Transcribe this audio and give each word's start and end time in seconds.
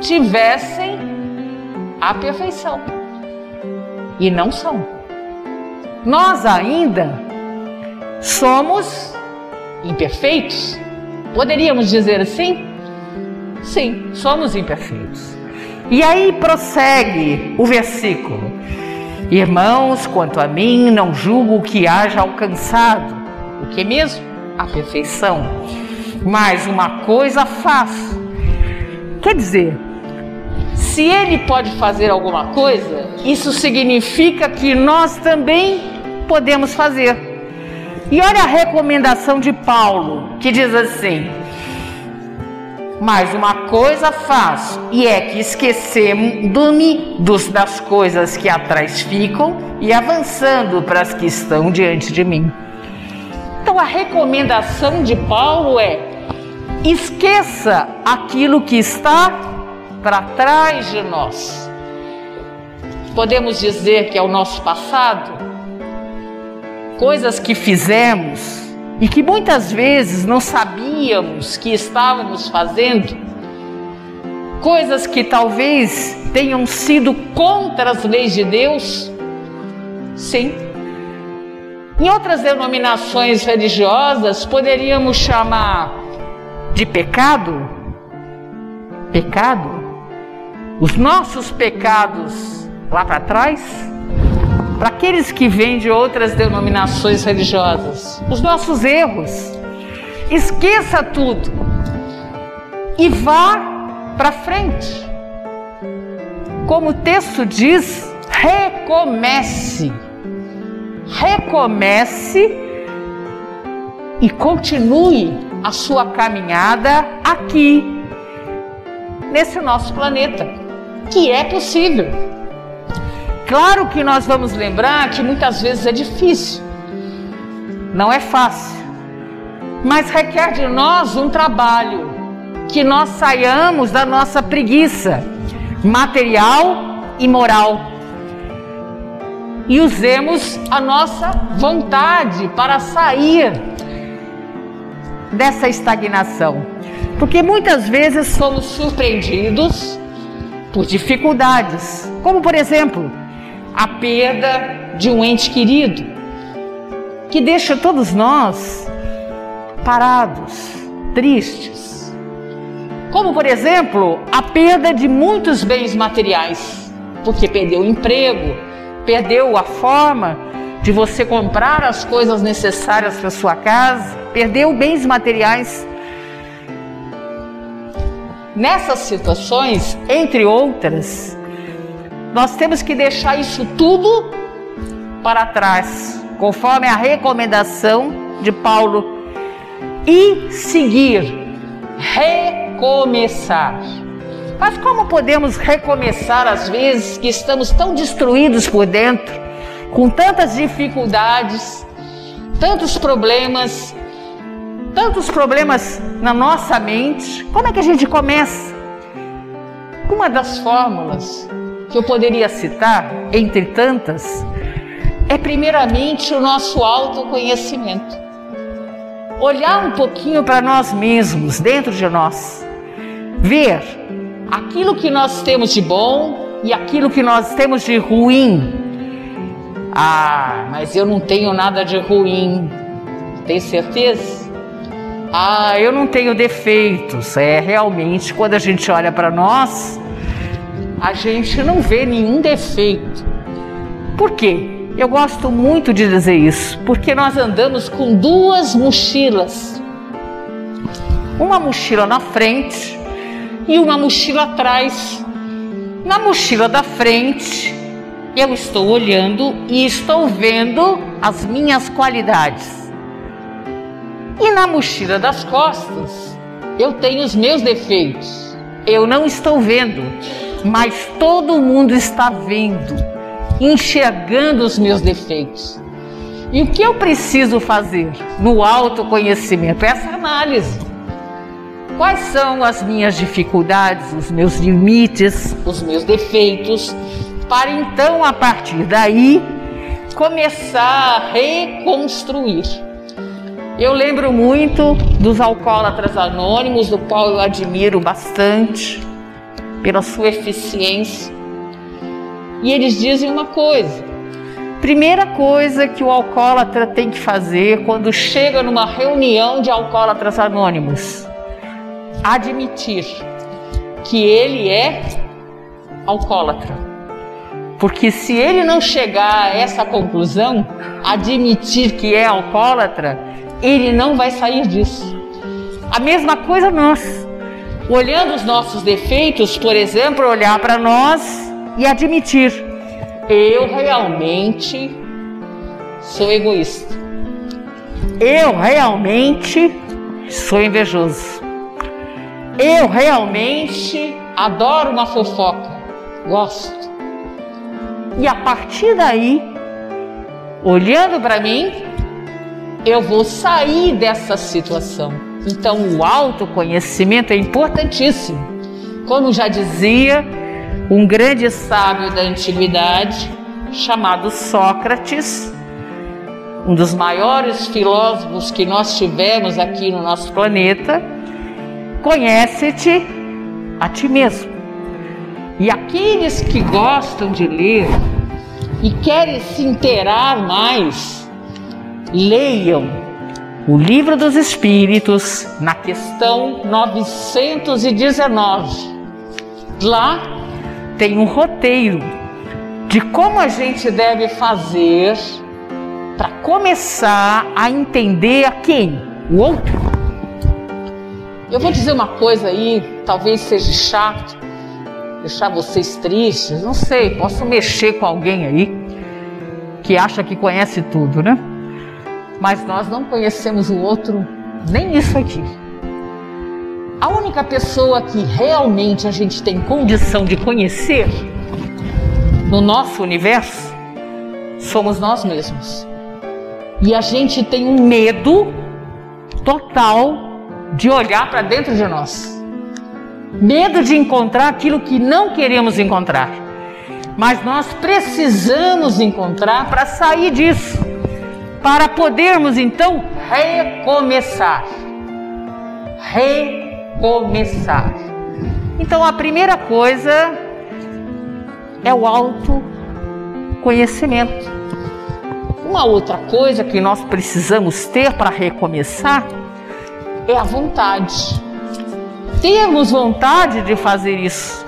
tivessem 0.00 1.07
a 2.00 2.14
perfeição. 2.14 2.80
E 4.18 4.30
não 4.30 4.50
são. 4.50 4.86
Nós 6.04 6.44
ainda 6.44 7.10
somos 8.20 9.14
imperfeitos. 9.84 10.78
Poderíamos 11.34 11.90
dizer 11.90 12.20
assim? 12.20 12.66
Sim, 13.62 14.10
somos 14.14 14.56
imperfeitos. 14.56 15.36
E 15.90 16.02
aí 16.02 16.32
prossegue 16.32 17.54
o 17.58 17.64
versículo: 17.64 18.52
Irmãos, 19.30 20.06
quanto 20.06 20.40
a 20.40 20.48
mim, 20.48 20.90
não 20.90 21.14
julgo 21.14 21.62
que 21.62 21.86
haja 21.86 22.20
alcançado. 22.20 23.14
O 23.62 23.66
que 23.66 23.84
mesmo? 23.84 24.28
a 24.58 24.66
perfeição. 24.66 25.46
Mas 26.22 26.66
uma 26.66 27.04
coisa 27.04 27.46
faço. 27.46 28.18
Quer 29.22 29.36
dizer, 29.36 29.78
se 30.98 31.04
ele 31.04 31.38
pode 31.46 31.70
fazer 31.76 32.10
alguma 32.10 32.46
coisa, 32.46 33.10
isso 33.24 33.52
significa 33.52 34.48
que 34.48 34.74
nós 34.74 35.16
também 35.18 35.80
podemos 36.26 36.74
fazer. 36.74 37.16
E 38.10 38.20
olha 38.20 38.42
a 38.42 38.46
recomendação 38.46 39.38
de 39.38 39.52
Paulo, 39.52 40.36
que 40.40 40.50
diz 40.50 40.74
assim: 40.74 41.30
Mas 43.00 43.32
uma 43.32 43.68
coisa 43.68 44.10
faço, 44.10 44.80
e 44.90 45.06
é 45.06 45.20
que 45.20 45.38
esquecendo-me 45.38 47.14
das 47.52 47.78
coisas 47.78 48.36
que 48.36 48.48
atrás 48.48 49.00
ficam 49.02 49.56
e 49.80 49.92
avançando 49.92 50.82
para 50.82 51.02
as 51.02 51.14
que 51.14 51.26
estão 51.26 51.70
diante 51.70 52.12
de 52.12 52.24
mim. 52.24 52.50
Então 53.62 53.78
a 53.78 53.84
recomendação 53.84 55.04
de 55.04 55.14
Paulo 55.14 55.78
é: 55.78 56.00
esqueça 56.84 57.86
aquilo 58.04 58.62
que 58.62 58.78
está 58.78 59.57
para 60.02 60.22
trás 60.22 60.90
de 60.90 61.02
nós. 61.02 61.70
Podemos 63.14 63.58
dizer 63.58 64.10
que 64.10 64.18
é 64.18 64.22
o 64.22 64.28
nosso 64.28 64.62
passado, 64.62 65.32
coisas 66.98 67.38
que 67.38 67.54
fizemos 67.54 68.62
e 69.00 69.08
que 69.08 69.22
muitas 69.22 69.72
vezes 69.72 70.24
não 70.24 70.40
sabíamos 70.40 71.56
que 71.56 71.72
estávamos 71.72 72.48
fazendo, 72.48 73.16
coisas 74.60 75.06
que 75.06 75.24
talvez 75.24 76.16
tenham 76.32 76.66
sido 76.66 77.14
contra 77.34 77.90
as 77.90 78.04
leis 78.04 78.34
de 78.34 78.44
Deus. 78.44 79.10
Sim, 80.14 80.68
em 82.00 82.08
outras 82.08 82.42
denominações 82.42 83.44
religiosas, 83.44 84.46
poderíamos 84.46 85.16
chamar 85.16 85.92
de 86.72 86.86
pecado, 86.86 87.68
pecado, 89.10 89.77
os 90.80 90.96
nossos 90.96 91.50
pecados 91.50 92.68
lá 92.90 93.04
para 93.04 93.20
trás, 93.20 93.60
para 94.78 94.88
aqueles 94.88 95.32
que 95.32 95.48
vêm 95.48 95.78
de 95.78 95.90
outras 95.90 96.34
denominações 96.34 97.24
religiosas, 97.24 98.22
os 98.30 98.40
nossos 98.40 98.84
erros. 98.84 99.30
Esqueça 100.30 101.02
tudo 101.02 101.50
e 102.96 103.08
vá 103.08 104.14
para 104.16 104.30
frente. 104.30 105.06
Como 106.66 106.90
o 106.90 106.94
texto 106.94 107.44
diz, 107.44 108.08
recomece. 108.30 109.92
Recomece 111.06 112.56
e 114.20 114.28
continue 114.28 115.34
a 115.64 115.72
sua 115.72 116.06
caminhada 116.06 117.04
aqui, 117.24 118.04
nesse 119.32 119.60
nosso 119.60 119.94
planeta, 119.94 120.67
que 121.10 121.30
é 121.30 121.44
possível. 121.44 122.06
Claro 123.46 123.86
que 123.88 124.04
nós 124.04 124.26
vamos 124.26 124.52
lembrar 124.52 125.10
que 125.10 125.22
muitas 125.22 125.62
vezes 125.62 125.86
é 125.86 125.92
difícil, 125.92 126.62
não 127.94 128.12
é 128.12 128.20
fácil, 128.20 128.76
mas 129.82 130.10
requer 130.10 130.52
de 130.52 130.66
nós 130.66 131.16
um 131.16 131.30
trabalho, 131.30 132.10
que 132.68 132.84
nós 132.84 133.08
saiamos 133.10 133.90
da 133.90 134.04
nossa 134.04 134.42
preguiça 134.42 135.24
material 135.82 137.04
e 137.18 137.26
moral 137.26 137.98
e 139.68 139.80
usemos 139.80 140.58
a 140.70 140.80
nossa 140.80 141.30
vontade 141.58 142.48
para 142.56 142.80
sair 142.80 143.52
dessa 145.32 145.68
estagnação. 145.68 146.66
Porque 147.18 147.42
muitas 147.42 147.88
vezes 147.88 148.28
somos 148.28 148.64
surpreendidos 148.64 149.98
por 150.72 150.86
dificuldades, 150.86 152.10
como 152.22 152.40
por 152.40 152.54
exemplo, 152.54 153.10
a 153.74 153.86
perda 153.86 154.96
de 154.98 155.10
um 155.10 155.24
ente 155.24 155.50
querido, 155.50 156.04
que 157.30 157.40
deixa 157.40 157.76
todos 157.76 158.12
nós 158.12 158.86
parados, 159.84 160.70
tristes. 161.14 162.12
Como, 163.10 163.32
por 163.32 163.46
exemplo, 163.46 164.20
a 164.30 164.42
perda 164.42 164.92
de 164.92 165.08
muitos 165.08 165.64
bens 165.64 165.94
materiais, 165.94 166.92
porque 167.24 167.48
perdeu 167.48 167.80
o 167.80 167.84
emprego, 167.84 168.54
perdeu 169.06 169.56
a 169.56 169.62
forma 169.62 170.36
de 170.82 170.92
você 170.92 171.24
comprar 171.24 171.82
as 171.82 172.04
coisas 172.04 172.42
necessárias 172.42 173.16
para 173.16 173.30
sua 173.30 173.56
casa, 173.56 174.14
perdeu 174.34 174.74
bens 174.74 175.06
materiais. 175.06 175.87
Nessas 178.58 178.98
situações, 178.98 179.96
entre 180.08 180.44
outras, 180.44 181.38
nós 182.34 182.56
temos 182.56 182.82
que 182.82 182.92
deixar 182.92 183.38
isso 183.38 183.64
tudo 183.78 184.32
para 185.22 185.46
trás, 185.46 186.20
conforme 186.40 186.88
a 186.88 186.96
recomendação 186.96 188.12
de 188.42 188.50
Paulo, 188.50 189.04
e 190.04 190.50
seguir, 190.50 191.32
recomeçar. 191.98 193.80
Mas 194.58 194.76
como 194.78 195.06
podemos 195.06 195.56
recomeçar 195.56 196.48
às 196.48 196.68
vezes 196.68 197.16
que 197.16 197.28
estamos 197.28 197.70
tão 197.70 197.94
destruídos 197.94 198.66
por 198.66 198.86
dentro, 198.86 199.32
com 199.92 200.10
tantas 200.10 200.56
dificuldades, 200.56 201.86
tantos 202.58 202.98
problemas, 202.98 203.94
tantos 204.94 205.30
problemas 205.30 206.00
na 206.20 206.32
nossa 206.32 206.78
mente? 206.78 207.44
Como 207.52 207.66
é 207.68 207.72
que 207.72 207.78
a 207.78 207.82
gente 207.82 208.06
começa? 208.06 208.74
Uma 210.10 210.28
das 210.28 210.58
fórmulas 210.58 211.48
que 211.90 211.98
eu 211.98 212.02
poderia 212.02 212.48
citar, 212.48 213.10
entre 213.32 213.66
tantas, 213.66 214.44
é 215.28 215.36
primeiramente 215.36 216.34
o 216.34 216.40
nosso 216.40 216.82
autoconhecimento. 216.82 218.16
Olhar 219.40 219.86
um 219.86 219.92
pouquinho 219.92 220.42
para 220.42 220.60
nós 220.60 220.92
mesmos, 220.92 221.60
dentro 221.60 221.92
de 221.92 222.08
nós. 222.08 222.66
Ver 223.38 223.80
aquilo 224.50 224.96
que 224.96 225.10
nós 225.10 225.42
temos 225.42 225.72
de 225.72 225.80
bom 225.80 226.60
e 226.64 226.72
aquilo 226.72 227.10
que 227.10 227.22
nós 227.22 227.54
temos 227.54 227.84
de 227.84 227.96
ruim. 227.98 228.72
Ah, 229.94 230.66
mas 230.70 230.96
eu 230.96 231.06
não 231.06 231.20
tenho 231.20 231.52
nada 231.52 231.84
de 231.84 231.98
ruim. 231.98 232.70
Tem 233.46 233.60
certeza? 233.60 234.47
Ah, 235.32 235.78
eu 235.78 235.92
não 235.92 236.06
tenho 236.06 236.34
defeitos. 236.34 237.36
É 237.36 237.60
realmente 237.60 238.32
quando 238.32 238.54
a 238.54 238.58
gente 238.58 238.90
olha 238.90 239.12
para 239.12 239.30
nós, 239.30 240.00
a 241.00 241.12
gente 241.12 241.62
não 241.62 241.82
vê 241.82 242.06
nenhum 242.06 242.40
defeito. 242.40 243.24
Por 244.16 244.32
quê? 244.32 244.70
Eu 244.96 245.06
gosto 245.06 245.50
muito 245.50 245.92
de 245.92 246.08
dizer 246.08 246.34
isso, 246.34 246.78
porque 246.84 247.14
nós 247.14 247.36
andamos 247.36 247.88
com 247.88 248.16
duas 248.16 248.74
mochilas. 248.74 249.80
Uma 251.38 251.60
mochila 251.60 252.04
na 252.04 252.18
frente 252.18 252.98
e 253.68 253.78
uma 253.78 253.96
mochila 253.96 254.42
atrás. 254.42 255.24
Na 256.04 256.18
mochila 256.18 256.68
da 256.68 256.82
frente, 256.82 257.72
eu 258.34 258.52
estou 258.54 258.88
olhando 258.88 259.54
e 259.68 259.84
estou 259.84 260.26
vendo 260.26 260.98
as 261.20 261.44
minhas 261.44 261.88
qualidades. 261.90 262.87
E 264.40 264.50
na 264.52 264.66
mochila 264.66 265.18
das 265.18 265.42
costas, 265.44 266.36
eu 266.78 266.92
tenho 266.94 267.24
os 267.24 267.34
meus 267.34 267.60
defeitos. 267.60 268.56
Eu 268.86 269.06
não 269.06 269.26
estou 269.26 269.60
vendo, 269.60 270.02
mas 270.64 271.08
todo 271.18 271.60
mundo 271.60 271.92
está 271.92 272.30
vendo, 272.30 272.94
enxergando 273.60 274.64
os 274.64 274.78
meus 274.78 275.00
defeitos. 275.00 275.80
E 276.52 276.62
o 276.62 276.68
que 276.68 276.82
eu 276.82 276.94
preciso 276.94 277.60
fazer 277.60 278.10
no 278.38 278.62
autoconhecimento? 278.64 279.84
Essa 279.84 280.10
análise. 280.10 280.78
Quais 281.96 282.20
são 282.20 282.62
as 282.62 282.80
minhas 282.82 283.16
dificuldades, 283.16 284.12
os 284.12 284.30
meus 284.30 284.56
limites, 284.58 285.56
os 285.66 285.82
meus 285.82 286.04
defeitos, 286.04 286.94
para 287.48 287.72
então, 287.72 288.24
a 288.24 288.32
partir 288.32 288.84
daí, 288.84 289.42
começar 290.14 290.80
a 290.80 291.32
reconstruir. 291.32 292.87
Eu 293.78 293.92
lembro 293.92 294.32
muito 294.32 294.94
dos 295.20 295.40
alcoólatras 295.40 296.16
anônimos, 296.16 296.88
do 296.88 296.98
qual 296.98 297.30
eu 297.30 297.38
admiro 297.38 298.00
bastante 298.00 299.00
pela 299.84 300.02
sua 300.02 300.30
eficiência. 300.30 301.32
E 302.60 302.72
eles 302.72 302.98
dizem 302.98 303.30
uma 303.30 303.44
coisa: 303.44 304.04
primeira 304.80 305.26
coisa 305.26 305.86
que 305.86 306.02
o 306.02 306.10
alcoólatra 306.10 306.88
tem 306.88 307.08
que 307.08 307.20
fazer 307.20 307.84
quando 307.84 308.12
chega 308.12 308.64
numa 308.64 308.84
reunião 308.84 309.62
de 309.62 309.70
alcoólatras 309.70 310.40
anônimos, 310.40 311.24
admitir 312.24 313.06
que 314.02 314.24
ele 314.24 314.68
é 314.68 315.02
alcoólatra. 316.04 316.76
Porque 317.78 318.10
se 318.10 318.32
ele 318.34 318.64
não 318.64 318.80
chegar 318.80 319.52
a 319.52 319.56
essa 319.56 319.84
conclusão, 319.84 320.66
admitir 321.04 321.92
que 321.92 322.12
é 322.12 322.26
alcoólatra, 322.26 323.28
ele 323.62 323.92
não 323.92 324.16
vai 324.16 324.30
sair 324.30 324.66
disso. 324.66 325.04
A 325.90 325.98
mesma 325.98 326.36
coisa 326.36 326.70
nós 326.70 327.26
olhando 327.88 328.34
os 328.34 328.44
nossos 328.44 328.82
defeitos, 328.82 329.56
por 329.56 329.74
exemplo, 329.74 330.28
olhar 330.28 330.58
para 330.58 330.78
nós 330.78 331.50
e 331.76 331.86
admitir: 331.86 332.52
eu 333.28 333.66
realmente 333.66 334.90
sou 336.00 336.30
egoísta. 336.30 336.94
Eu 338.20 338.56
realmente 338.56 339.72
sou 340.28 340.60
invejoso. 340.60 341.40
Eu 342.58 342.88
realmente 342.88 344.16
adoro 344.36 344.90
uma 344.90 345.06
fofoca. 345.06 345.70
Gosto. 346.26 346.88
E 348.18 348.26
a 348.26 348.34
partir 348.34 348.96
daí, 348.96 349.40
olhando 350.64 351.20
para 351.20 351.38
mim, 351.38 351.87
eu 352.84 353.02
vou 353.02 353.24
sair 353.24 353.96
dessa 353.96 354.36
situação. 354.36 355.12
Então, 355.46 355.96
o 355.96 356.04
autoconhecimento 356.04 357.32
é 357.32 357.36
importantíssimo. 357.36 358.38
Como 359.06 359.32
já 359.32 359.48
dizia 359.48 360.24
um 360.90 361.06
grande 361.06 361.50
sábio 361.50 362.10
da 362.14 362.22
antiguidade, 362.22 363.30
chamado 363.72 364.30
Sócrates, 364.30 365.52
um 366.66 366.74
dos 366.74 366.94
maiores 366.94 367.66
filósofos 367.68 368.50
que 368.50 368.66
nós 368.66 368.96
tivemos 368.98 369.58
aqui 369.58 369.90
no 369.90 370.02
nosso 370.02 370.32
planeta, 370.32 371.02
conhece-te 372.02 373.06
a 373.80 373.88
ti 373.88 374.08
mesmo. 374.08 374.50
E 375.58 375.70
aqueles 375.70 376.40
que 376.40 376.60
gostam 376.60 377.32
de 377.32 377.46
ler 377.46 377.88
e 378.82 378.90
querem 379.02 379.40
se 379.40 379.62
inteirar 379.62 380.46
mais, 380.46 381.27
leiam 382.12 383.08
o 383.68 383.76
Livro 383.76 384.16
dos 384.16 384.34
Espíritos, 384.34 385.46
na 385.60 385.74
questão 385.74 386.64
919. 386.64 388.98
Lá 389.82 390.22
tem 390.96 391.18
um 391.18 391.24
roteiro 391.24 392.00
de 392.88 393.02
como 393.02 393.38
a 393.38 393.48
gente 393.48 393.90
deve 393.90 394.28
fazer 394.28 395.18
para 396.16 396.30
começar 396.42 397.46
a 397.54 397.70
entender 397.70 398.46
a 398.46 398.52
quem? 398.52 398.98
O 399.30 399.36
outro. 399.36 399.74
Eu 401.50 401.60
vou 401.60 401.70
dizer 401.70 401.92
uma 401.92 402.08
coisa 402.08 402.48
aí, 402.48 403.02
talvez 403.04 403.42
seja 403.42 403.70
chato, 403.70 404.38
deixar 405.20 405.50
vocês 405.50 405.96
tristes, 405.96 406.62
não 406.62 406.72
sei, 406.72 407.16
posso 407.16 407.44
mexer 407.44 407.92
com 407.94 408.06
alguém 408.06 408.46
aí 408.46 408.74
que 409.82 409.98
acha 409.98 410.24
que 410.24 410.34
conhece 410.34 410.80
tudo, 410.82 411.22
né? 411.22 411.38
Mas 412.40 412.64
nós 412.64 412.88
não 412.88 413.04
conhecemos 413.04 413.68
o 413.70 413.76
outro, 413.76 414.26
nem 414.70 414.96
isso 414.96 415.16
aqui. 415.18 415.42
A 417.00 417.08
única 417.08 417.44
pessoa 417.44 418.02
que 418.02 418.22
realmente 418.22 419.06
a 419.06 419.10
gente 419.10 419.42
tem 419.42 419.60
condição 419.60 420.24
de 420.24 420.36
conhecer 420.36 421.06
no 422.50 422.60
nosso 422.60 423.02
universo 423.02 423.72
somos 424.58 424.98
nós 424.98 425.24
mesmos. 425.24 425.86
E 426.80 426.94
a 426.94 427.00
gente 427.00 427.42
tem 427.42 427.66
um 427.66 427.86
medo 427.86 428.52
total 429.44 430.16
de 430.74 430.90
olhar 430.90 431.30
para 431.30 431.42
dentro 431.42 431.74
de 431.74 431.86
nós. 431.86 432.36
Medo 433.32 433.82
de 433.82 433.96
encontrar 433.96 434.48
aquilo 434.48 434.80
que 434.80 434.98
não 434.98 435.30
queremos 435.30 435.78
encontrar. 435.78 436.30
Mas 437.16 437.44
nós 437.44 437.66
precisamos 437.74 439.00
encontrar 439.00 439.68
para 439.68 439.86
sair 439.86 440.30
disso, 440.30 440.78
para 441.62 441.88
podermos 441.88 442.56
então 442.56 443.04
recomeçar. 443.28 444.64
Recomeçar. 446.00 447.92
Então 448.78 449.04
a 449.04 449.12
primeira 449.12 449.56
coisa 449.56 450.32
é 451.84 451.92
o 451.92 452.06
autoconhecimento. 452.06 454.56
Uma 455.68 455.84
outra 455.84 456.16
coisa 456.30 456.62
que 456.64 456.80
nós 456.80 457.04
precisamos 457.04 457.84
ter 457.86 458.12
para 458.14 458.30
recomeçar 458.30 459.26
é 460.26 460.36
a 460.36 460.44
vontade. 460.44 461.38
Termos 462.40 462.90
vontade 462.90 463.60
de 463.62 463.76
fazer 463.76 464.18
isso. 464.18 464.64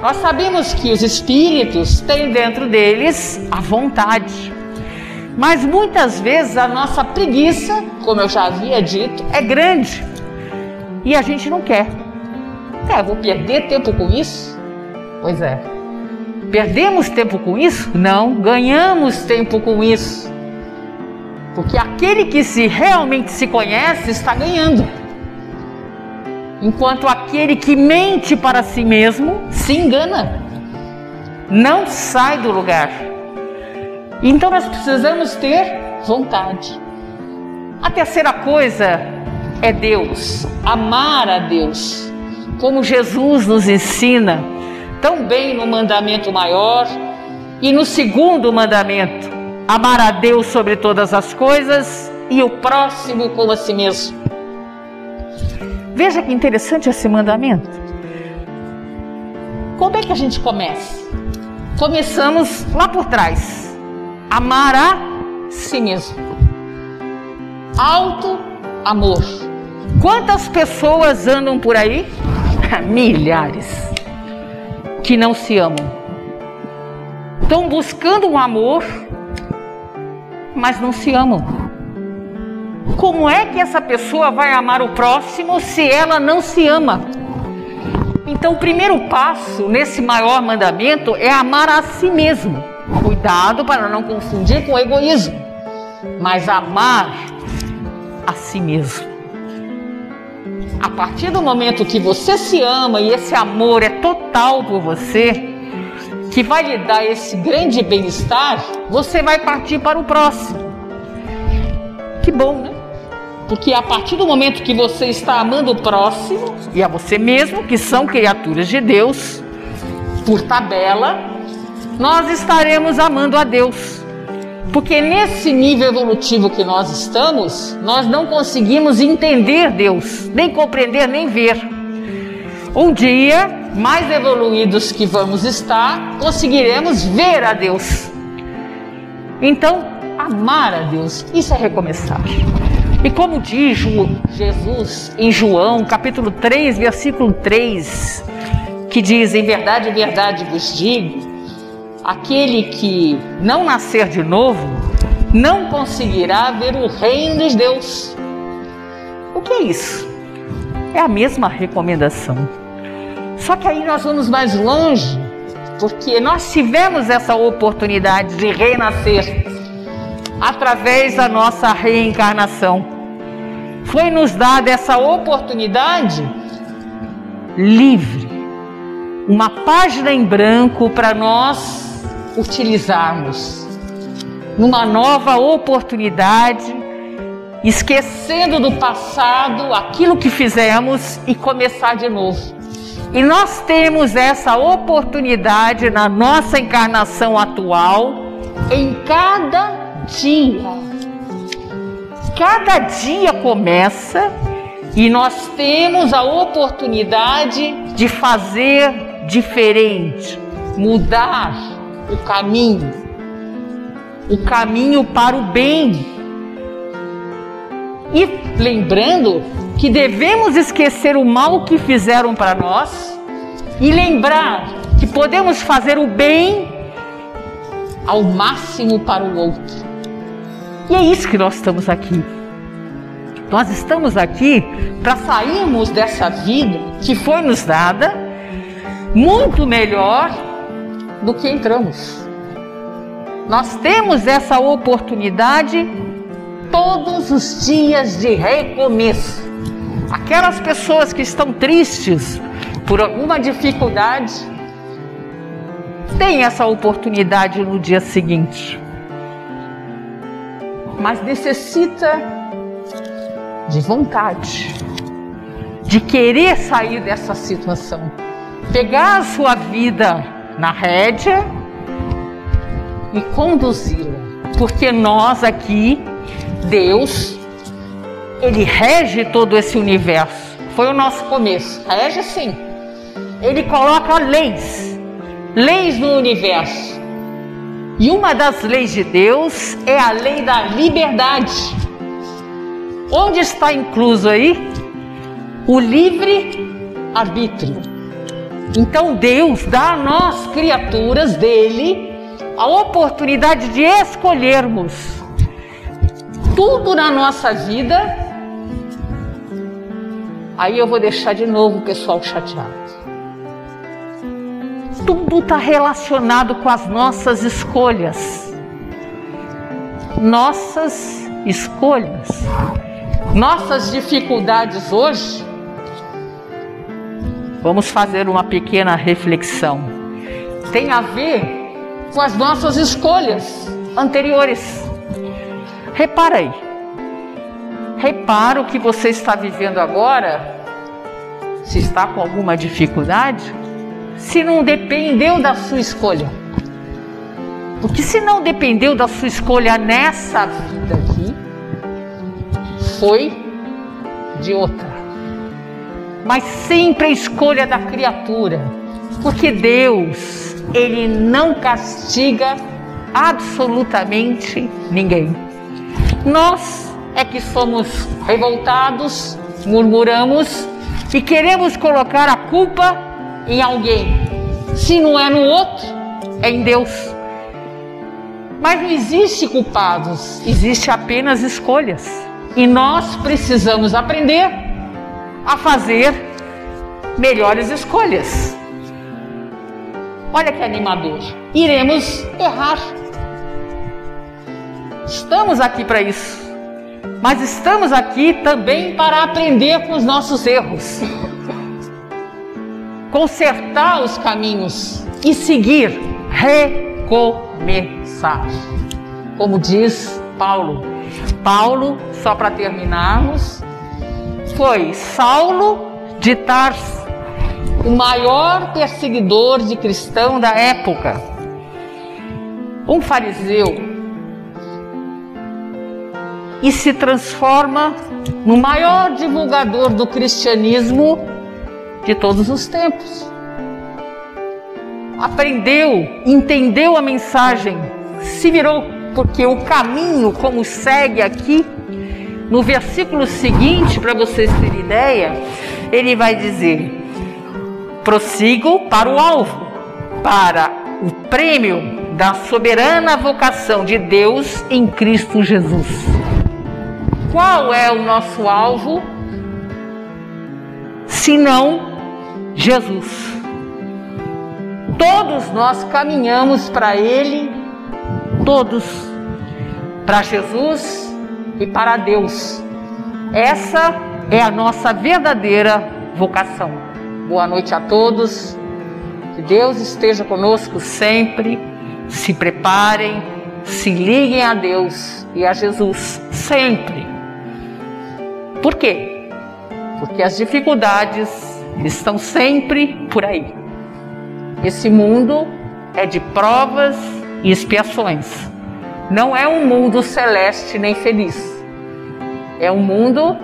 Nós 0.00 0.16
sabemos 0.18 0.72
que 0.74 0.92
os 0.92 1.02
espíritos 1.02 2.00
têm 2.02 2.30
dentro 2.30 2.68
deles 2.68 3.40
a 3.50 3.60
vontade. 3.60 4.53
Mas 5.36 5.64
muitas 5.64 6.20
vezes 6.20 6.56
a 6.56 6.68
nossa 6.68 7.02
preguiça, 7.02 7.82
como 8.04 8.20
eu 8.20 8.28
já 8.28 8.44
havia 8.44 8.80
dito, 8.80 9.24
é 9.32 9.42
grande. 9.42 10.04
E 11.04 11.14
a 11.14 11.22
gente 11.22 11.50
não 11.50 11.60
quer. 11.60 11.86
É, 12.88 13.02
vou 13.02 13.16
perder 13.16 13.66
tempo 13.66 13.92
com 13.92 14.10
isso? 14.10 14.58
Pois 15.20 15.40
é. 15.42 15.60
Perdemos 16.50 17.08
tempo 17.08 17.38
com 17.38 17.58
isso? 17.58 17.90
Não, 17.94 18.34
ganhamos 18.34 19.22
tempo 19.22 19.58
com 19.60 19.82
isso. 19.82 20.32
Porque 21.54 21.76
aquele 21.76 22.26
que 22.26 22.44
se 22.44 22.66
realmente 22.66 23.30
se 23.30 23.46
conhece 23.46 24.10
está 24.10 24.34
ganhando. 24.34 24.86
Enquanto 26.62 27.08
aquele 27.08 27.56
que 27.56 27.74
mente 27.74 28.36
para 28.36 28.62
si 28.62 28.84
mesmo 28.84 29.40
se 29.50 29.76
engana. 29.76 30.42
Não 31.50 31.86
sai 31.86 32.38
do 32.38 32.50
lugar. 32.50 33.13
Então 34.24 34.48
nós 34.48 34.66
precisamos 34.66 35.34
ter 35.34 36.00
vontade. 36.06 36.80
A 37.82 37.90
terceira 37.90 38.32
coisa 38.32 38.98
é 39.60 39.70
Deus, 39.70 40.46
amar 40.64 41.28
a 41.28 41.38
Deus, 41.40 42.10
como 42.58 42.82
Jesus 42.82 43.46
nos 43.46 43.68
ensina 43.68 44.42
tão 45.02 45.26
bem 45.26 45.54
no 45.54 45.66
mandamento 45.66 46.32
maior 46.32 46.86
e 47.60 47.70
no 47.70 47.84
segundo 47.84 48.50
mandamento, 48.50 49.28
amar 49.68 50.00
a 50.00 50.10
Deus 50.10 50.46
sobre 50.46 50.76
todas 50.76 51.12
as 51.12 51.34
coisas 51.34 52.10
e 52.30 52.42
o 52.42 52.48
próximo 52.48 53.28
como 53.30 53.52
a 53.52 53.56
si 53.58 53.74
mesmo. 53.74 54.16
Veja 55.94 56.22
que 56.22 56.32
interessante 56.32 56.88
esse 56.88 57.06
mandamento. 57.10 57.68
Como 59.78 59.94
é 59.98 60.00
que 60.00 60.12
a 60.12 60.16
gente 60.16 60.40
começa? 60.40 61.06
Começamos 61.78 62.64
lá 62.72 62.88
por 62.88 63.04
trás. 63.04 63.63
Amar 64.34 64.74
a 64.74 64.98
si 65.48 65.80
mesmo. 65.80 66.16
Alto 67.78 68.38
amor. 68.84 69.22
Quantas 70.02 70.48
pessoas 70.48 71.28
andam 71.28 71.60
por 71.60 71.76
aí? 71.76 72.04
Milhares. 72.84 73.66
Que 75.04 75.16
não 75.16 75.34
se 75.34 75.56
amam. 75.56 75.86
Estão 77.42 77.68
buscando 77.68 78.26
um 78.26 78.36
amor 78.36 78.82
mas 80.54 80.80
não 80.80 80.92
se 80.92 81.12
amam. 81.12 81.44
Como 82.96 83.28
é 83.28 83.46
que 83.46 83.60
essa 83.60 83.80
pessoa 83.80 84.30
vai 84.30 84.52
amar 84.52 84.80
o 84.82 84.88
próximo 84.90 85.60
se 85.60 85.88
ela 85.88 86.18
não 86.18 86.40
se 86.40 86.66
ama? 86.66 87.02
Então, 88.26 88.54
o 88.54 88.58
primeiro 88.58 88.98
passo 89.08 89.68
nesse 89.68 90.00
maior 90.00 90.40
mandamento 90.40 91.14
é 91.16 91.30
amar 91.30 91.68
a 91.68 91.82
si 91.82 92.10
mesmo. 92.10 92.73
Cuidado 93.02 93.64
para 93.64 93.88
não 93.88 94.02
confundir 94.02 94.66
com 94.66 94.78
egoísmo, 94.78 95.40
mas 96.20 96.48
amar 96.48 97.14
a 98.26 98.32
si 98.34 98.60
mesmo. 98.60 99.06
A 100.82 100.90
partir 100.90 101.30
do 101.30 101.40
momento 101.40 101.84
que 101.84 101.98
você 101.98 102.36
se 102.36 102.60
ama 102.60 103.00
e 103.00 103.08
esse 103.08 103.34
amor 103.34 103.82
é 103.82 103.88
total 103.88 104.64
por 104.64 104.80
você, 104.80 105.48
que 106.30 106.42
vai 106.42 106.62
lhe 106.62 106.78
dar 106.84 107.04
esse 107.04 107.36
grande 107.36 107.82
bem-estar, 107.82 108.62
você 108.90 109.22
vai 109.22 109.38
partir 109.38 109.78
para 109.78 109.98
o 109.98 110.04
próximo. 110.04 110.58
Que 112.22 112.30
bom, 112.30 112.58
né? 112.58 112.70
Porque 113.48 113.72
a 113.72 113.82
partir 113.82 114.16
do 114.16 114.26
momento 114.26 114.62
que 114.62 114.74
você 114.74 115.06
está 115.06 115.40
amando 115.40 115.70
o 115.70 115.76
próximo 115.76 116.54
e 116.74 116.82
a 116.82 116.88
você 116.88 117.16
mesmo, 117.16 117.64
que 117.64 117.78
são 117.78 118.06
criaturas 118.06 118.68
de 118.68 118.80
Deus, 118.80 119.42
por 120.26 120.42
tabela, 120.42 121.33
nós 121.98 122.30
estaremos 122.30 122.98
amando 122.98 123.36
a 123.36 123.44
Deus. 123.44 124.02
Porque 124.72 125.00
nesse 125.00 125.52
nível 125.52 125.88
evolutivo 125.88 126.50
que 126.50 126.64
nós 126.64 126.90
estamos, 126.90 127.78
nós 127.82 128.06
não 128.06 128.26
conseguimos 128.26 129.00
entender 129.00 129.70
Deus, 129.70 130.28
nem 130.34 130.50
compreender, 130.50 131.06
nem 131.06 131.28
ver. 131.28 131.56
Um 132.74 132.92
dia 132.92 133.48
mais 133.76 134.10
evoluídos 134.10 134.90
que 134.90 135.06
vamos 135.06 135.44
estar, 135.44 136.18
conseguiremos 136.18 137.04
ver 137.04 137.44
a 137.44 137.52
Deus. 137.52 138.10
Então, 139.40 139.84
amar 140.18 140.74
a 140.74 140.80
Deus, 140.82 141.24
isso 141.32 141.54
é 141.54 141.56
recomeçar. 141.56 142.20
E 143.04 143.10
como 143.10 143.38
diz 143.38 143.78
Jesus 144.30 145.14
em 145.18 145.30
João, 145.30 145.84
capítulo 145.84 146.30
3, 146.32 146.78
versículo 146.78 147.32
3, 147.32 148.24
que 148.90 149.02
diz: 149.02 149.34
Em 149.34 149.44
verdade, 149.44 149.90
em 149.90 149.92
verdade 149.92 150.44
vos 150.44 150.76
digo, 150.76 151.33
aquele 152.04 152.64
que 152.64 153.18
não 153.40 153.64
nascer 153.64 154.08
de 154.08 154.22
novo, 154.22 154.68
não 155.32 155.70
conseguirá 155.70 156.50
ver 156.50 156.76
o 156.76 156.86
reino 156.86 157.48
de 157.48 157.56
Deus. 157.56 158.14
O 159.34 159.40
que 159.40 159.52
é 159.52 159.62
isso? 159.62 160.06
É 160.92 161.00
a 161.00 161.08
mesma 161.08 161.48
recomendação. 161.48 162.36
Só 163.38 163.56
que 163.56 163.66
aí 163.66 163.84
nós 163.84 164.04
vamos 164.04 164.28
mais 164.28 164.54
longe, 164.54 165.18
porque 165.80 166.20
nós 166.20 166.52
tivemos 166.52 167.08
essa 167.08 167.34
oportunidade 167.34 168.36
de 168.36 168.52
renascer 168.52 169.46
através 170.40 171.16
da 171.16 171.28
nossa 171.28 171.72
reencarnação. 171.72 172.86
Foi 173.86 174.10
nos 174.10 174.32
dada 174.32 174.70
essa 174.70 174.98
oportunidade 174.98 176.22
livre, 177.56 178.28
uma 179.28 179.48
página 179.48 180.12
em 180.12 180.24
branco 180.24 180.90
para 180.90 181.14
nós 181.14 181.83
utilizarmos 182.36 183.66
numa 184.58 184.86
nova 184.86 185.36
oportunidade, 185.36 186.74
esquecendo 187.62 188.60
do 188.60 188.72
passado, 188.72 189.72
aquilo 189.72 190.16
que 190.16 190.30
fizemos 190.30 191.18
e 191.26 191.34
começar 191.34 191.96
de 191.96 192.08
novo. 192.08 192.54
E 193.12 193.22
nós 193.22 193.60
temos 193.62 194.16
essa 194.16 194.56
oportunidade 194.56 195.90
na 195.90 196.08
nossa 196.08 196.58
encarnação 196.58 197.38
atual, 197.38 198.14
em 198.70 198.94
cada 199.06 200.04
dia. 200.06 200.62
Cada 202.36 202.80
dia 202.80 203.32
começa 203.34 204.32
e 204.96 205.08
nós 205.08 205.50
temos 205.56 206.12
a 206.12 206.22
oportunidade 206.22 207.74
de 207.94 208.08
fazer 208.08 209.24
diferente, 209.26 210.38
mudar 210.76 211.73
o 212.10 212.16
caminho, 212.18 212.92
o 214.28 214.38
caminho 214.38 215.04
para 215.04 215.36
o 215.36 215.42
bem. 215.42 216.06
E 218.12 218.26
lembrando 218.62 219.42
que 219.78 219.90
devemos 219.90 220.56
esquecer 220.56 221.16
o 221.16 221.24
mal 221.24 221.64
que 221.64 221.78
fizeram 221.78 222.34
para 222.34 222.54
nós 222.54 223.18
e 223.80 223.90
lembrar 223.90 224.66
que 224.98 225.06
podemos 225.06 225.60
fazer 225.62 225.98
o 225.98 226.06
bem 226.06 226.68
ao 228.06 228.22
máximo 228.22 229.00
para 229.00 229.24
o 229.24 229.36
outro. 229.36 229.84
E 230.88 230.94
é 230.94 231.02
isso 231.02 231.28
que 231.28 231.38
nós 231.38 231.54
estamos 231.56 231.88
aqui. 231.88 232.22
Nós 233.50 233.70
estamos 233.70 234.16
aqui 234.16 234.64
para 235.02 235.16
sairmos 235.16 235.90
dessa 235.90 236.28
vida 236.28 236.78
que 237.00 237.14
foi 237.14 237.42
nos 237.42 237.64
dada 237.64 238.14
muito 239.14 239.66
melhor 239.66 240.30
do 241.22 241.34
que 241.34 241.48
entramos. 241.48 242.26
Nós 243.48 243.76
temos 243.76 244.26
essa 244.26 244.58
oportunidade 244.58 245.86
todos 246.70 247.30
os 247.30 247.66
dias 247.66 248.18
de 248.18 248.34
recomeço. 248.34 249.42
Aquelas 250.10 250.60
pessoas 250.60 251.12
que 251.12 251.22
estão 251.22 251.52
tristes 251.52 252.40
por 252.86 253.00
alguma 253.00 253.38
dificuldade, 253.38 254.32
têm 256.18 256.44
essa 256.44 256.66
oportunidade 256.66 257.62
no 257.64 257.78
dia 257.78 258.00
seguinte. 258.00 258.78
Mas 261.00 261.22
necessita 261.22 262.20
de 263.68 263.80
vontade, 263.80 264.74
de 265.82 266.00
querer 266.00 266.56
sair 266.56 267.00
dessa 267.00 267.34
situação, 267.34 268.10
pegar 268.72 269.18
a 269.18 269.24
sua 269.24 269.54
vida 269.54 270.24
na 270.58 270.70
rédea 270.70 271.44
e 273.12 273.20
conduzi-la. 273.34 274.14
Porque 274.58 274.92
nós 274.92 275.42
aqui, 275.42 275.98
Deus, 276.68 277.38
Ele 278.40 278.64
rege 278.64 279.24
todo 279.26 279.56
esse 279.56 279.76
universo. 279.76 280.56
Foi 280.76 280.86
o 280.88 280.92
nosso 280.92 281.24
começo. 281.24 281.82
Rege 281.88 282.22
sim. 282.22 282.54
Ele 283.42 283.64
coloca 283.64 284.18
leis, 284.18 284.98
leis 285.54 285.98
no 285.98 286.16
universo. 286.16 286.94
E 287.98 288.10
uma 288.10 288.34
das 288.34 288.62
leis 288.62 288.92
de 288.92 289.04
Deus 289.04 289.76
é 289.86 289.98
a 289.98 290.10
lei 290.10 290.42
da 290.42 290.62
liberdade. 290.68 291.52
Onde 293.10 293.40
está 293.40 293.72
incluso 293.72 294.28
aí? 294.28 294.58
O 295.66 295.78
livre 295.78 296.58
arbítrio. 297.14 297.93
Então 298.76 299.14
Deus 299.14 299.64
dá 299.66 299.92
a 299.92 299.96
nós, 299.96 300.46
criaturas 300.48 301.36
dele, 301.36 302.12
a 302.56 302.66
oportunidade 302.66 303.68
de 303.68 303.82
escolhermos 303.82 305.14
tudo 306.54 306.94
na 306.94 307.10
nossa 307.10 307.52
vida, 307.52 308.16
aí 310.56 310.78
eu 310.78 310.86
vou 310.86 311.00
deixar 311.00 311.34
de 311.34 311.46
novo 311.46 311.78
o 311.78 311.82
pessoal 311.82 312.22
chateado. 312.22 312.84
Tudo 315.04 315.40
está 315.40 315.56
relacionado 315.56 316.54
com 316.56 316.68
as 316.68 316.86
nossas 316.86 317.42
escolhas. 317.42 318.54
Nossas 320.20 321.28
escolhas. 321.44 322.28
Nossas 323.34 323.90
dificuldades 323.90 324.92
hoje. 324.92 325.44
Vamos 327.64 327.88
fazer 327.88 328.28
uma 328.28 328.44
pequena 328.44 328.94
reflexão. 328.94 329.80
Tem 330.70 330.90
a 330.90 331.00
ver 331.00 331.42
com 332.12 332.20
as 332.20 332.36
nossas 332.36 332.76
escolhas 332.76 333.66
anteriores. 333.96 334.84
Repara 335.94 336.36
aí. 336.36 336.52
Repara 337.96 338.60
o 338.60 338.66
que 338.66 338.78
você 338.78 339.08
está 339.08 339.34
vivendo 339.34 339.78
agora. 339.78 340.60
Se 341.64 341.78
está 341.78 342.06
com 342.06 342.20
alguma 342.20 342.54
dificuldade, 342.54 343.42
se 344.18 344.44
não 344.44 344.62
dependeu 344.62 345.40
da 345.40 345.54
sua 345.54 345.80
escolha. 345.80 346.30
Porque 347.80 348.02
se 348.02 348.20
não 348.20 348.42
dependeu 348.42 348.94
da 348.94 349.08
sua 349.08 349.28
escolha 349.28 349.78
nessa 349.78 350.44
vida 350.44 350.96
aqui, 350.96 351.34
foi 353.00 353.32
de 354.42 354.52
outra. 354.52 354.93
Mas 356.24 356.42
sempre 356.42 357.06
a 357.06 357.10
escolha 357.10 357.66
da 357.66 357.78
criatura. 357.78 358.60
Porque 359.22 359.52
Deus 359.52 360.54
ele 360.72 361.06
não 361.06 361.54
castiga 361.54 362.56
absolutamente 363.12 364.68
ninguém. 364.90 365.36
Nós 366.24 366.92
é 367.14 367.24
que 367.24 367.40
somos 367.40 368.08
revoltados, 368.26 369.38
murmuramos 369.66 370.66
e 371.12 371.20
queremos 371.20 371.76
colocar 371.76 372.28
a 372.28 372.36
culpa 372.36 372.96
em 373.46 373.60
alguém. 373.60 374.24
Se 374.74 375.00
não 375.00 375.18
é 375.18 375.30
no 375.30 375.40
outro, 375.40 375.86
é 376.42 376.50
em 376.50 376.62
Deus. 376.62 376.90
Mas 378.60 378.80
não 378.80 378.90
existe 378.90 379.46
culpados, 379.46 380.40
existe 380.46 380.90
apenas 380.90 381.42
escolhas. 381.42 382.10
E 382.56 382.66
nós 382.66 383.16
precisamos 383.16 383.94
aprender 383.94 384.63
a 385.44 385.56
fazer 385.56 386.14
melhores 387.18 387.70
escolhas. 387.70 388.56
Olha 390.32 390.50
que 390.50 390.62
animador. 390.62 391.18
Iremos 391.54 392.24
errar. 392.38 392.78
Estamos 395.06 395.60
aqui 395.60 395.84
para 395.84 396.02
isso. 396.02 396.42
Mas 397.22 397.40
estamos 397.40 397.92
aqui 397.92 398.34
também 398.42 398.96
para 398.96 399.22
aprender 399.22 399.86
com 399.86 399.92
os 399.92 400.04
nossos 400.04 400.44
erros. 400.46 401.00
Consertar 403.10 404.02
os 404.02 404.18
caminhos 404.18 405.06
e 405.24 405.32
seguir, 405.32 405.98
recomeçar. 406.30 408.44
Como 409.38 409.58
diz 409.58 410.20
Paulo. 410.36 410.82
Paulo, 411.44 411.96
só 412.22 412.34
para 412.34 412.50
terminarmos, 412.50 413.62
foi 414.56 414.94
Saulo 414.94 415.92
de 416.20 416.36
Tarso 416.36 417.04
o 417.84 417.90
maior 417.90 418.72
perseguidor 418.72 419.60
de 419.60 419.76
cristão 419.76 420.40
da 420.40 420.50
época, 420.50 421.20
um 422.88 423.00
fariseu, 423.00 423.76
e 426.62 426.72
se 426.72 426.94
transforma 426.94 427.94
no 428.46 428.56
maior 428.56 429.14
divulgador 429.14 429.90
do 429.90 430.06
cristianismo 430.06 431.18
de 432.06 432.14
todos 432.14 432.48
os 432.48 432.66
tempos. 432.66 433.28
Aprendeu, 435.20 436.22
entendeu 436.24 436.96
a 436.96 437.02
mensagem, 437.02 437.76
se 438.22 438.50
virou, 438.50 438.84
porque 439.14 439.44
o 439.44 439.60
caminho, 439.64 440.32
como 440.32 440.64
segue 440.64 441.20
aqui, 441.20 441.66
no 442.50 442.62
versículo 442.62 443.26
seguinte, 443.26 443.98
para 443.98 444.14
vocês 444.14 444.50
terem 444.60 444.80
ideia, 444.80 445.32
ele 445.90 446.14
vai 446.14 446.36
dizer: 446.36 446.92
prossigo 448.04 448.88
para 448.88 449.08
o 449.08 449.18
alvo, 449.18 449.66
para 450.22 450.70
o 451.02 451.10
prêmio 451.28 452.14
da 452.14 452.34
soberana 452.34 453.16
vocação 453.16 453.84
de 453.84 453.98
Deus 453.98 454.64
em 454.70 454.86
Cristo 454.86 455.42
Jesus. 455.42 455.86
Qual 457.32 457.72
é 457.74 457.90
o 457.90 458.02
nosso 458.02 458.48
alvo? 458.48 459.02
Senão 461.06 461.94
Jesus. 462.54 463.34
Todos 464.96 465.50
nós 465.50 465.82
caminhamos 465.84 466.70
para 466.70 466.94
Ele, 466.94 467.50
todos 468.44 468.84
para 470.06 470.22
Jesus 470.22 471.03
e 471.64 471.66
para 471.66 471.96
Deus. 471.96 472.62
Essa 473.32 473.94
é 474.30 474.40
a 474.40 474.50
nossa 474.50 474.92
verdadeira 474.92 475.82
vocação. 476.14 476.70
Boa 477.26 477.46
noite 477.46 477.74
a 477.74 477.80
todos. 477.80 478.56
Que 479.34 479.42
Deus 479.42 479.80
esteja 479.80 480.24
conosco 480.24 480.78
sempre. 480.78 481.58
Se 482.08 482.34
preparem, 482.34 483.22
se 483.64 483.90
liguem 483.90 484.42
a 484.42 484.52
Deus 484.52 485.26
e 485.34 485.44
a 485.44 485.54
Jesus 485.54 486.22
sempre. 486.30 487.06
Por 488.62 488.74
quê? 488.74 489.30
Porque 490.00 490.22
as 490.22 490.36
dificuldades 490.36 491.64
estão 491.82 492.18
sempre 492.18 493.08
por 493.10 493.24
aí. 493.24 493.54
Esse 494.62 494.90
mundo 494.90 495.46
é 495.94 496.04
de 496.04 496.20
provas 496.20 496.96
e 497.42 497.50
expiações. 497.50 498.50
Não 499.10 499.36
é 499.36 499.46
um 499.46 499.66
mundo 499.66 500.02
celeste 500.02 500.78
nem 500.78 500.94
feliz. 500.94 501.36
É 502.58 502.72
um 502.72 502.80
mundo 502.80 503.36